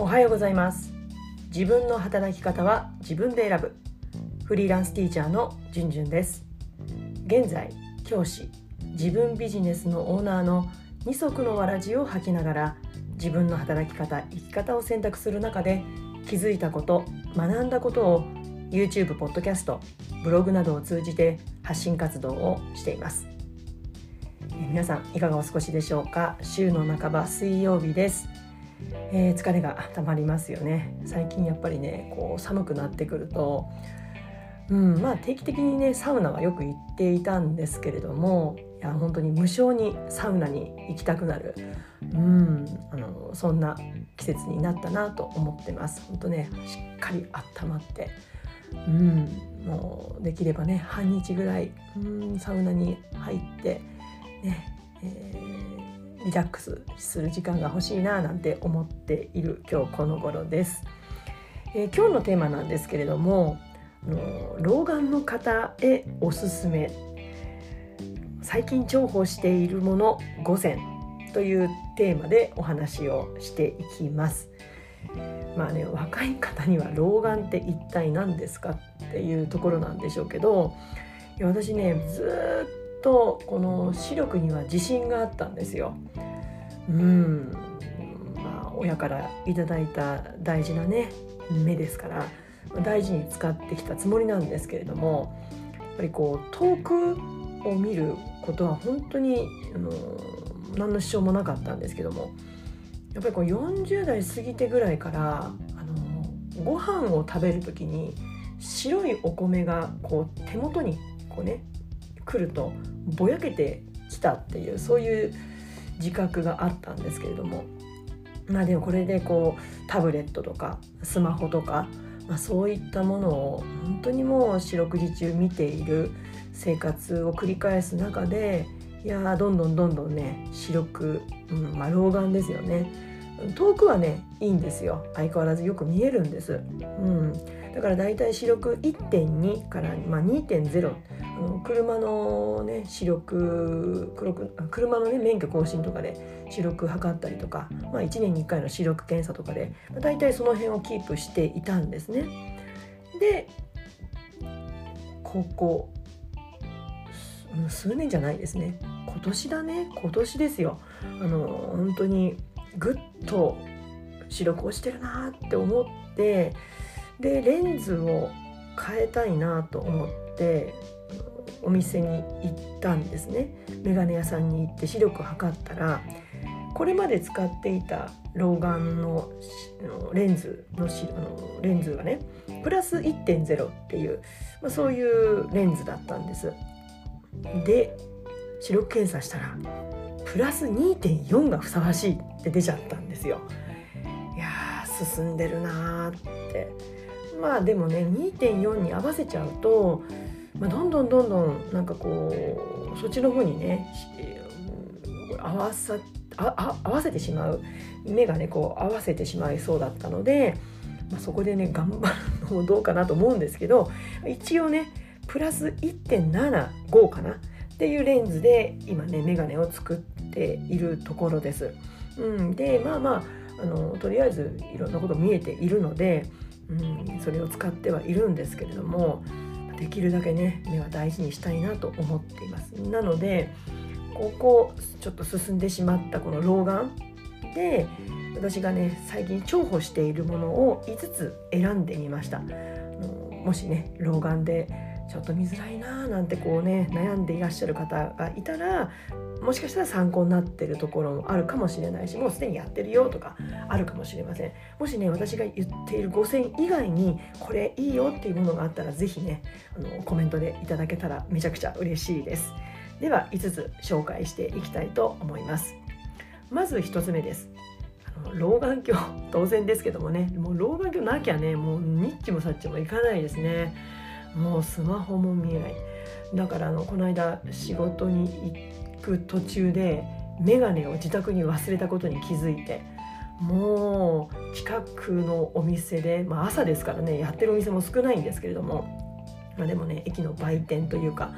[0.00, 0.92] おはようございます。
[1.52, 3.74] 自分の働き方は自分で選ぶ。
[4.44, 6.46] フリーランスティーチャーのじゅんじゅんです。
[7.26, 7.68] 現在
[8.04, 8.48] 教師
[8.92, 10.70] 自分ビジネスのオーナーの
[11.04, 12.76] 二足のわらじを履きながら
[13.14, 15.82] 自分の働き方生き方を選択する中で
[16.28, 17.04] 気づいたこと
[17.36, 18.24] 学んだことを
[18.70, 19.80] YouTube、ポッドキャスト、
[20.22, 23.26] ブログなどを通じて発信活動をしています。
[24.52, 26.36] 皆さんいかがお過ごしでしょうか？
[26.40, 28.28] 週の半ば水曜日です、
[29.12, 30.94] えー、疲れがたまりますよね。
[31.04, 33.68] 最近やっぱりねこう寒くなってくると
[34.70, 41.54] うんまあ定期的にねサウナはよく行っていたんですけれどもいや本当に無償にサウナに行きたくなる
[42.12, 43.76] うんあのそんな
[44.16, 46.02] 季節になったなと思ってます。
[46.08, 47.26] 本当ねしっかり
[47.62, 48.10] 温まって
[48.86, 49.28] うん
[49.66, 53.80] もうできればね半日ぐらいうんサウナに入って
[54.42, 55.77] ね、えー、
[56.24, 60.82] リラックスする時間が欲しいななんて思っている今日この頃です、
[61.74, 63.58] えー、今日のテーマなんですけれども
[64.06, 66.90] あの老眼の方へおすすめ
[68.42, 70.78] 最近重宝しているもの5選
[71.32, 74.48] というテーマでお話をしていきます。
[75.56, 78.78] まあね若い方には老眼って一体何ですかっ
[79.12, 80.74] ていうところなんでしょうけど
[81.40, 85.94] 私ねずっとこの視力には自信があったんですよ。
[86.88, 87.52] うん
[88.34, 91.10] まあ、親からいただいた大事なね
[91.50, 92.26] 目ですから
[92.82, 95.34] 大事に使ってきたつもりなんですけれども
[95.74, 97.16] やっぱりこう遠く
[97.64, 99.90] を見ることは本当にあの
[100.76, 102.30] 何の支障もなかったんですけども
[103.14, 105.84] やっぱりこう40代過ぎてぐらいからあ
[106.58, 108.14] のご飯を食べる時に
[108.60, 111.62] 白いお米がこう手元にこうね
[112.28, 112.72] 来ると
[113.16, 115.34] ぼやけてきたっていうそういう
[115.98, 117.64] 自覚があったんですけれども。
[118.48, 121.86] まあでもこれでこうタブレットとかスマホとか、
[122.26, 126.10] まあ、そういったものを本当にもう四六時中見ている
[126.54, 128.66] 生活を繰り返す中で
[129.04, 132.90] いやどんどんどんどんね白く、うんまあ、老眼ですよね。
[133.54, 135.06] 遠くはねいいんですよ。
[135.14, 137.32] 相変わらずよく見えるんです、うん、
[137.74, 144.12] だからだいたい視力1.2から、まあ、2.0あの車のね視力
[144.70, 152.58] 車のね免許更新とかで視力測ったりとか、まあ、1年に1回の視力検査とかで、まあ、大体その辺をキープしていたんですね。
[153.20, 153.48] で
[155.22, 155.92] ここ
[157.68, 158.78] 数年じゃないですね。
[159.06, 159.88] 今年だね。
[160.00, 160.80] 今年ですよ。
[161.02, 161.38] あの
[161.76, 162.36] 本当に
[162.78, 163.58] ぐっと
[164.28, 166.54] 視力落ちてるなって思って
[167.20, 168.30] でレンズを
[168.86, 170.74] 変えたいなと思って
[171.62, 173.48] お店に行ったんですね
[173.82, 176.00] 眼鏡屋さんに行って視力を測ったら
[176.74, 179.28] これまで使っていた老眼の
[180.12, 182.20] レンズのあのレンズがね
[182.62, 184.22] プラス1.0っていう、
[184.62, 186.52] まあ、そういうレンズだったんです。
[187.66, 187.96] で
[188.60, 189.56] 視力検査したら
[190.24, 193.40] プラス2.4がふさわしいって出ちゃったんですよ。
[194.36, 194.46] いや
[194.86, 196.20] 進んでるなーっ
[196.52, 196.68] て
[197.40, 200.02] まあでもね2.4に合わせちゃうと、
[200.58, 202.32] まあ、どんどんどんどんなんかこ
[202.94, 203.92] うそっちの方にね
[205.38, 205.96] 合わさ
[206.36, 207.60] あ合わせてしまう
[208.04, 210.56] 目がねこう合わせてしまいそうだったので、
[211.10, 212.14] まあ、そこでね頑張る
[212.48, 213.90] のもどうかなと思うんですけど
[214.26, 214.92] 一応ね
[215.26, 217.36] プラス1.75かなっ
[217.76, 219.96] ていうレンズで今ねメガネを作っ
[220.30, 221.74] ているところです。
[222.16, 223.24] うん、でまあま
[223.58, 226.26] ああのとりあえずいろんなこと見えているので、
[226.70, 229.22] うん、それを使ってはいるんですけれども
[229.78, 232.72] できるだけね目は大事にしたいなと思っています。
[232.72, 233.50] なので
[234.14, 236.90] ここちょっと進んでしまったこの老眼
[237.54, 237.86] で
[238.34, 242.40] 私がね最近重宝しているものを5つ選んでみました。
[243.44, 244.68] もしね老眼で
[245.10, 248.90] ちょっと見づらいなーなんてこうね悩んでいらっしゃる方がいたら
[249.42, 253.36] もしかしたら参考になってるところもあるかもしれないしもうすでにやってるよとか
[253.68, 254.52] あるかもしれません。
[254.78, 259.42] もしね私が言っている5000以外にこれいいよっていうものがあったら是非ね
[259.76, 262.52] あのコメントでいただけたらめちゃくちゃ嬉しいです。
[263.00, 265.74] では5つ紹介していきたいと思います。
[266.50, 267.48] まず1つ目です。
[268.34, 270.32] 老眼鏡当然ですけどもね。
[270.36, 273.74] もう老眼鏡なきゃねもうニッチもサッチもいかないですね。
[274.34, 275.74] もうスマホも見えない。
[276.34, 278.68] だからあのこの間仕事に行
[279.00, 280.04] く途中で
[280.40, 282.82] 眼鏡を自宅に忘れたことに気づいて
[283.40, 291.34] もう近くのお店で、まあ、朝ですからねやってるお店も少ないんですけれども、まあ、でもね駅の売店というか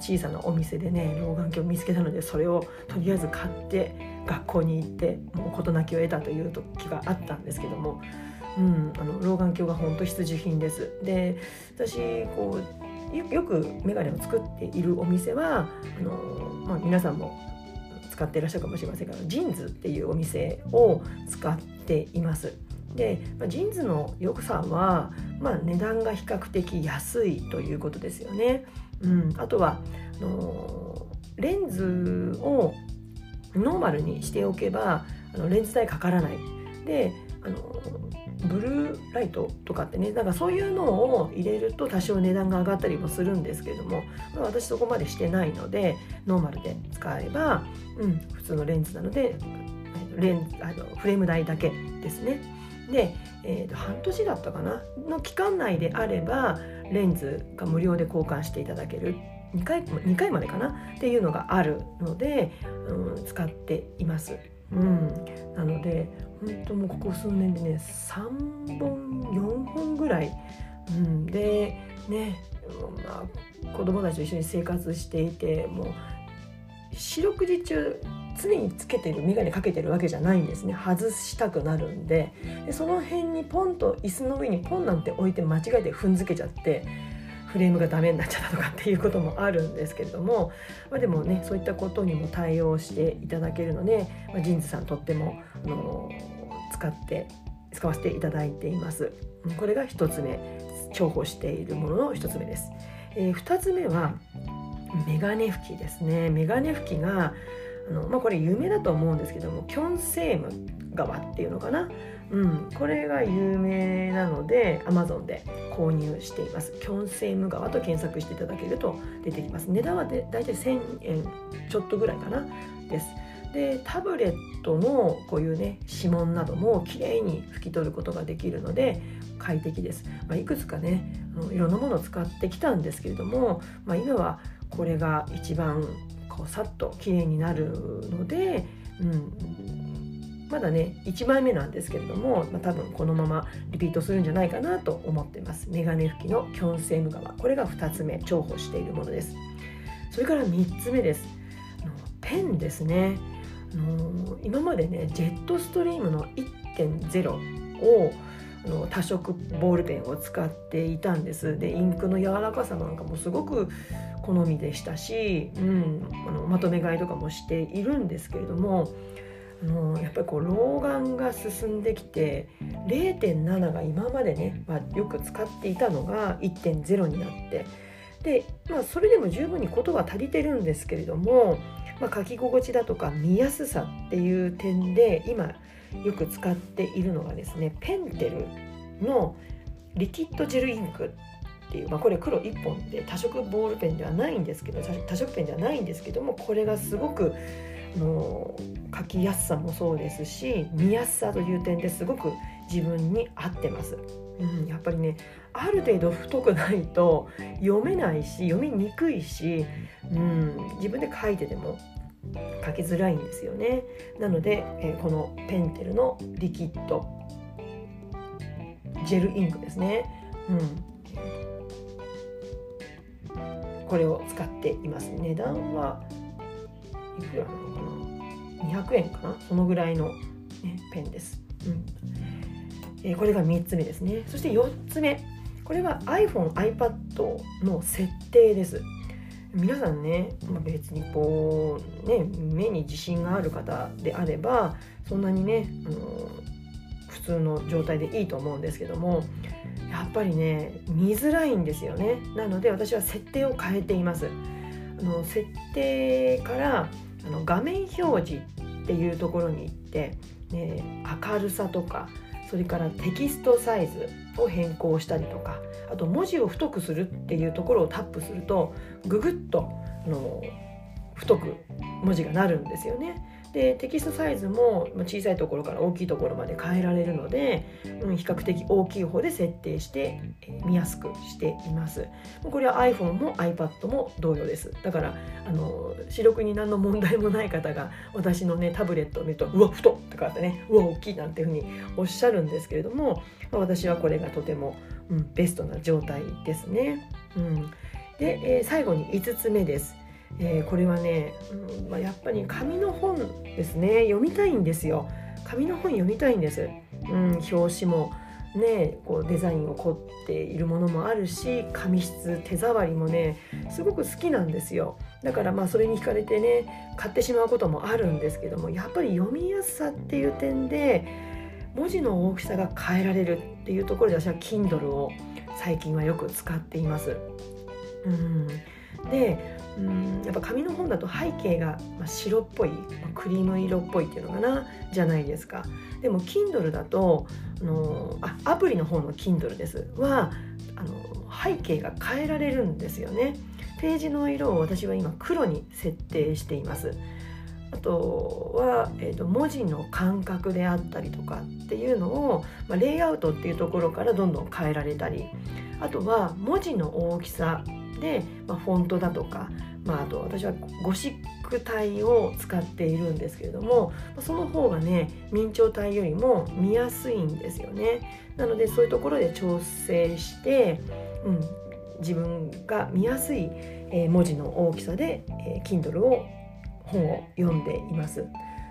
[0.00, 3.94] 小さなお店でね老眼鏡を見つけたのでそれをとりあえず買って
[4.26, 8.02] 学校に行ってもう事なきを得たという時があったんですけども、
[8.58, 10.90] うん、あの老眼鏡が本当必需品です。
[11.04, 11.36] で
[11.76, 15.68] 私こうよく眼鏡を作っているお店は
[15.98, 16.10] あの、
[16.66, 17.38] まあ、皆さんも
[18.10, 22.52] 使っていらっしゃるかもしれませんが JINS っていうお店を使っています。
[22.94, 28.66] で、まあ、 JINS の良さは、まあ、値段が比較的安いということですよね。
[29.00, 29.78] うん、あとは
[30.20, 31.06] あの
[31.36, 32.74] レンズを
[33.54, 35.04] ノーマルにしておけば
[35.34, 36.38] あのレンズ代かからない。
[36.86, 37.12] で
[37.44, 37.58] あの
[38.44, 44.02] ブルーライトとかってねだかそういうのを入れると多少値段が上がったりもするんですけども、
[44.34, 45.96] まあ、私そこまでしてないので
[46.26, 47.62] ノーマルで使えば、
[47.98, 49.36] うん、普通のレンズなので
[50.16, 52.42] レンあのフレーム代だけですね。
[52.90, 54.82] で、えー、と半年だったかな？
[55.08, 56.58] の期間内であれば
[56.90, 59.14] レンズが無料で交換していただける
[59.54, 60.92] 2回 ,2 回までかな？
[60.96, 62.52] っていうのがあるので、
[62.88, 64.36] うん、使っています。
[64.72, 66.08] うん、なので
[66.40, 70.32] 本当もうここ数年でね3本4本ぐらい、
[70.88, 71.76] うん、で
[72.08, 72.38] ね、
[73.04, 73.24] ま
[73.72, 75.86] あ、子供たちと一緒に生活していてもう
[76.94, 78.00] 四六時中
[78.40, 80.74] 常につけてる眼鏡かけてるわけじゃないんですね。
[80.74, 82.32] 外したくなるんで。
[82.66, 87.11] でその辺にポンと椅子の上にポンなんて置いて間違えて踏んづけちゃって。
[87.52, 90.52] フレームがダメになっちゃったとかっていうこともあるんですけれども、
[90.90, 96.10] まあ、でもねそういったことにも対応していただけるので、まあ、ジーンズさんとっても、あの
[96.72, 97.28] 使って
[97.72, 99.12] 使わせていただいています。
[99.58, 100.38] これが1つ目
[100.92, 102.70] 重宝しているものの1つ目です、
[103.16, 104.14] えー、2つ目は
[105.06, 106.30] メガネ拭きですね。
[106.30, 107.34] メガネ拭きが
[107.88, 110.50] あの、まあ、これ有名だと思うんですけどもキョンセーム
[110.94, 111.88] 川っていうのかな、
[112.30, 115.44] うん、これが有名なので Amazon で
[115.76, 116.72] 購入しています。
[116.80, 119.66] キョンセーム川と検索していただけると出てきます。
[119.66, 121.24] 値段はで大体1000円
[121.68, 122.44] ちょっとぐらいかな。
[122.88, 123.06] です。
[123.52, 129.02] でタブレットのこういうね指紋などもきれいに拭き取ることができるので
[129.38, 134.40] 快適です、まあ、いくつかねあのいろんなものを使ってきたんですけれども、まあ、今は
[134.70, 135.86] これが一番
[136.28, 137.72] こうさっと綺麗になる
[138.10, 138.64] ので、
[139.00, 139.61] うん、
[140.52, 145.70] まだね1枚目なんですけれども、まあ、多分このままリピートするんじゃないかなと思ってます。
[145.70, 147.32] メガネ拭きのキョンセーム側。
[147.32, 149.34] これが2つ目重宝しているものです。
[150.10, 151.24] それから3つ目です。
[152.20, 153.16] ペンですね。
[153.72, 156.26] あの今までねジェットストリームの
[156.76, 158.12] 1.0を
[158.66, 161.58] の多色ボールペンを使っていたんです。
[161.58, 163.68] でインクの柔らかさなんかもすごく
[164.22, 168.90] 好みでしたし、うん、あのまとめ買いとかもしているんですけれども
[169.62, 172.48] あのやっぱりこう老眼が進んできて
[172.88, 177.64] 0.7が今までね、まあ、よく使っていたのが1.0になって。
[178.22, 181.58] で、まあ、それでも十分にことは足りてるんですけれども、
[182.00, 185.54] まあ、書き心地だとか見やすさっていう点で今
[186.04, 188.46] よく使っているのがですねペンテル
[189.06, 189.36] の
[189.96, 191.12] リキッドジェルインク
[191.72, 197.32] っていう、まあ、これ黒1本で多色ボールペンではないんですけど多色ペンではないんですけどもこれがすごく
[197.96, 198.54] の
[198.94, 202.32] 書きやすさもそうですし見やすさという点ですごく
[202.70, 203.96] 自分に合ってます。
[204.38, 205.16] うん、やっぱりね
[205.52, 207.28] ある程度太くないと
[207.60, 209.66] 読めないし読みにくいし、
[210.10, 211.78] うん、自分で書いてても
[212.64, 213.82] 書きづらいんですよね。
[214.18, 217.06] なので、えー、このペンテルのリキッド
[219.06, 220.04] ジェルインクですね、
[220.48, 220.91] うん、
[223.92, 225.10] これを使っています。
[225.10, 226.02] 値段は
[227.20, 229.36] いくらなのかな？200円かな？
[229.46, 230.08] そのぐらいの、
[230.62, 231.84] ね、ペンです、うん。
[233.02, 234.22] えー、これが3つ目ですね。
[234.28, 235.22] そして4つ目。
[235.62, 236.94] これは iPhone、iPad
[237.62, 238.80] の設定です。
[239.52, 244.74] 皆さんね、まあ、別にこうね目に自信がある方であれば
[245.06, 246.30] そんなにねあの
[247.08, 249.22] 普通の状態でいいと思うんですけども
[250.02, 254.28] やっぱりね見づらいんですよねなので私は設定を変えています
[254.98, 256.88] あの設定から
[257.24, 260.18] あの画面表示っていうところに行って、
[260.50, 262.08] ね、明るさとか
[262.50, 268.74] それからテキストサイズを変更したりとかあと文字を太くするっていうところをタップすると
[269.06, 269.70] ググッと
[270.04, 270.42] あの
[271.14, 271.56] 太く
[272.02, 273.22] 文字がなるんですよね。
[273.52, 277.66] でテキストサイズも小さいところから大きいところまで変えられるので、
[278.02, 280.22] うん、比較的大きい方で設定して
[280.64, 282.08] 見やすくしています
[282.42, 285.14] これは iPhone も iPad も同様ですだから
[285.46, 291.64] あの視力に何の問題もない方が私のねタブレットを見るとうわ太っとかってねうわ大きいなんていうふうに
[291.96, 294.76] おっしゃるんですけれども私はこれがとても、
[295.10, 297.08] うん、ベストな状態ですね。
[297.36, 297.70] うん
[298.18, 299.96] で、えー、最後に5つ目です。
[300.38, 304.04] えー、これはね、うんまあ、やっぱり紙の本ですね。
[304.04, 305.08] 読みたいんですよ。
[305.44, 306.68] 紙の本読みたいんです、
[307.10, 308.12] うん、表紙も
[308.54, 313.38] ねこうデザインを凝っているものもあるし紙質手触りもね
[313.70, 314.98] すごく好きなんですよ。
[315.22, 321.06] だからまあそれに惹かれてね買ってしまうこともあるんですけどもやっぱり読みやすさっていう点で
[321.74, 325.10] 文字の大きさが変えられるっていうところで私は Kindle を
[325.56, 327.16] 最近はよく使っています。
[328.04, 328.46] うん。
[329.10, 332.70] でうんやっぱ紙の本だと背景が白っぽい
[333.14, 335.64] クリーム色っぽいっていうのかなじゃないですか。
[336.00, 337.26] でも Kindle だと
[337.60, 339.86] あのあアプリの方の Kindle です。
[339.96, 340.32] は
[340.76, 340.94] あの
[341.44, 343.36] 背景が変えられるんですよね。
[343.80, 346.92] ページの色を私は今黒に設定しています。
[347.72, 355.24] あとは、えーと、文字の感覚であったりとかっていうのを、まあ、レイアウトっていうところからどんどん変えられたり。
[355.80, 357.64] あとは文字の大きさ
[358.02, 359.48] で、まあ、フォントだとか、
[359.84, 370.80] まあ、あと私はゴシック体を使っているんですけれどもその方がね明朝体よりも見やすいんですよねなのでそういうところで調整して、
[371.24, 371.40] うん、
[372.00, 373.50] 自分が見やすい、
[374.08, 376.26] 文字の大きさで、え、Kindle を
[376.84, 378.24] 本を読んでいます。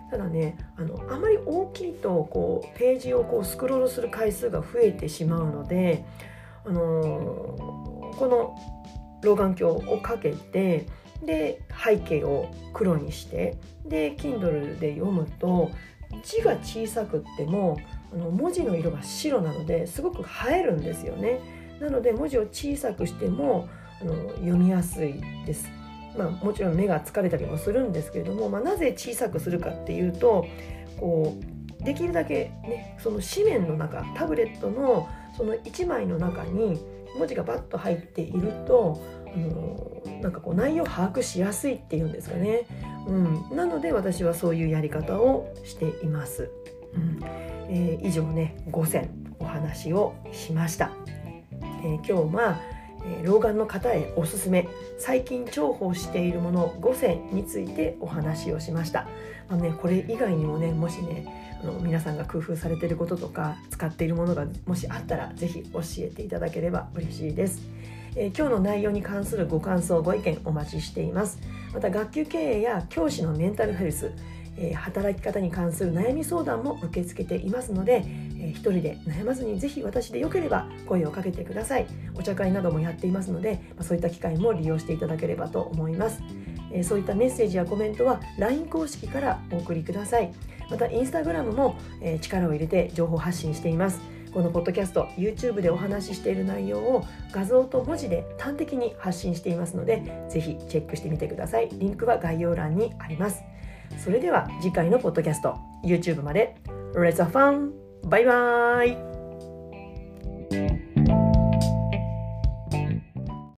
[0.10, 6.04] ただねあのあまり大きいとこうページをこうスクロールする回数が増えてしまうので、
[6.66, 8.82] あのー、この
[9.22, 10.86] 老眼鏡をかけて
[11.24, 15.72] で背景を黒にしてで Kindle で読むと
[16.24, 17.78] 字が小さくっても
[18.14, 21.40] あの文字の色が白なのですごく映えるんですよね。
[21.80, 23.70] なので文字を小さくしても
[24.02, 25.70] あの読みやすいです。
[26.18, 30.46] まあ、もちろん目が疲れたりもするんですけれども、まあ、なぜ小さくするかっていうと
[31.00, 31.38] こ
[31.80, 36.80] うできるだけ、ね、その紙面の中タブレットのその1枚の中に
[37.18, 39.02] 文字がバッと入っていると
[39.34, 42.68] あのなんかこう内容を把握しやすいっていうんですかね、
[43.08, 46.50] うん、なので私はそういうやり方をしています、
[46.94, 47.20] うん。
[47.70, 50.92] えー、以上ね5選お話をしました、
[51.84, 52.60] えー、今日は
[53.04, 54.68] え老眼の方へおすすめ。
[54.98, 59.08] 最近重宝しているもの5選についてお話をしました、
[59.50, 67.62] まあね、これ以外にもねもしねあの皆さんが工夫されていることとか使っているものがもしあったら是非教えていただければ嬉しいです、
[68.16, 71.40] えー、今日の内容に関するご感想ご意見お待ちしています。
[71.74, 74.12] また学級経営や教師のメンタルヘルス
[74.58, 81.88] え働き方に関する悩み相談も受け付けていますので、えー、一人で悩まずにぜひ私でよければ声をかけてください。
[82.16, 86.22] お茶会などもやっていますので、まあ、そういった機会も利用していただければと思います、
[86.74, 90.32] え、そういったメッセージやコメントは LINE 公式からお送りください。
[90.70, 94.00] またインスタグラムも、え、力を入れて情報発信しています。
[94.34, 101.70] このポッドキャスト YouTube でお話ししている内容を画像と文字で端的に発信していますのでぜひチェックしてみてください。
[101.74, 103.44] リンクは概要欄にあります。
[103.98, 106.56] それでは次回のポッドキャスト YouTube まで。
[106.94, 107.72] Let's have fun!
[108.04, 109.11] バイバイ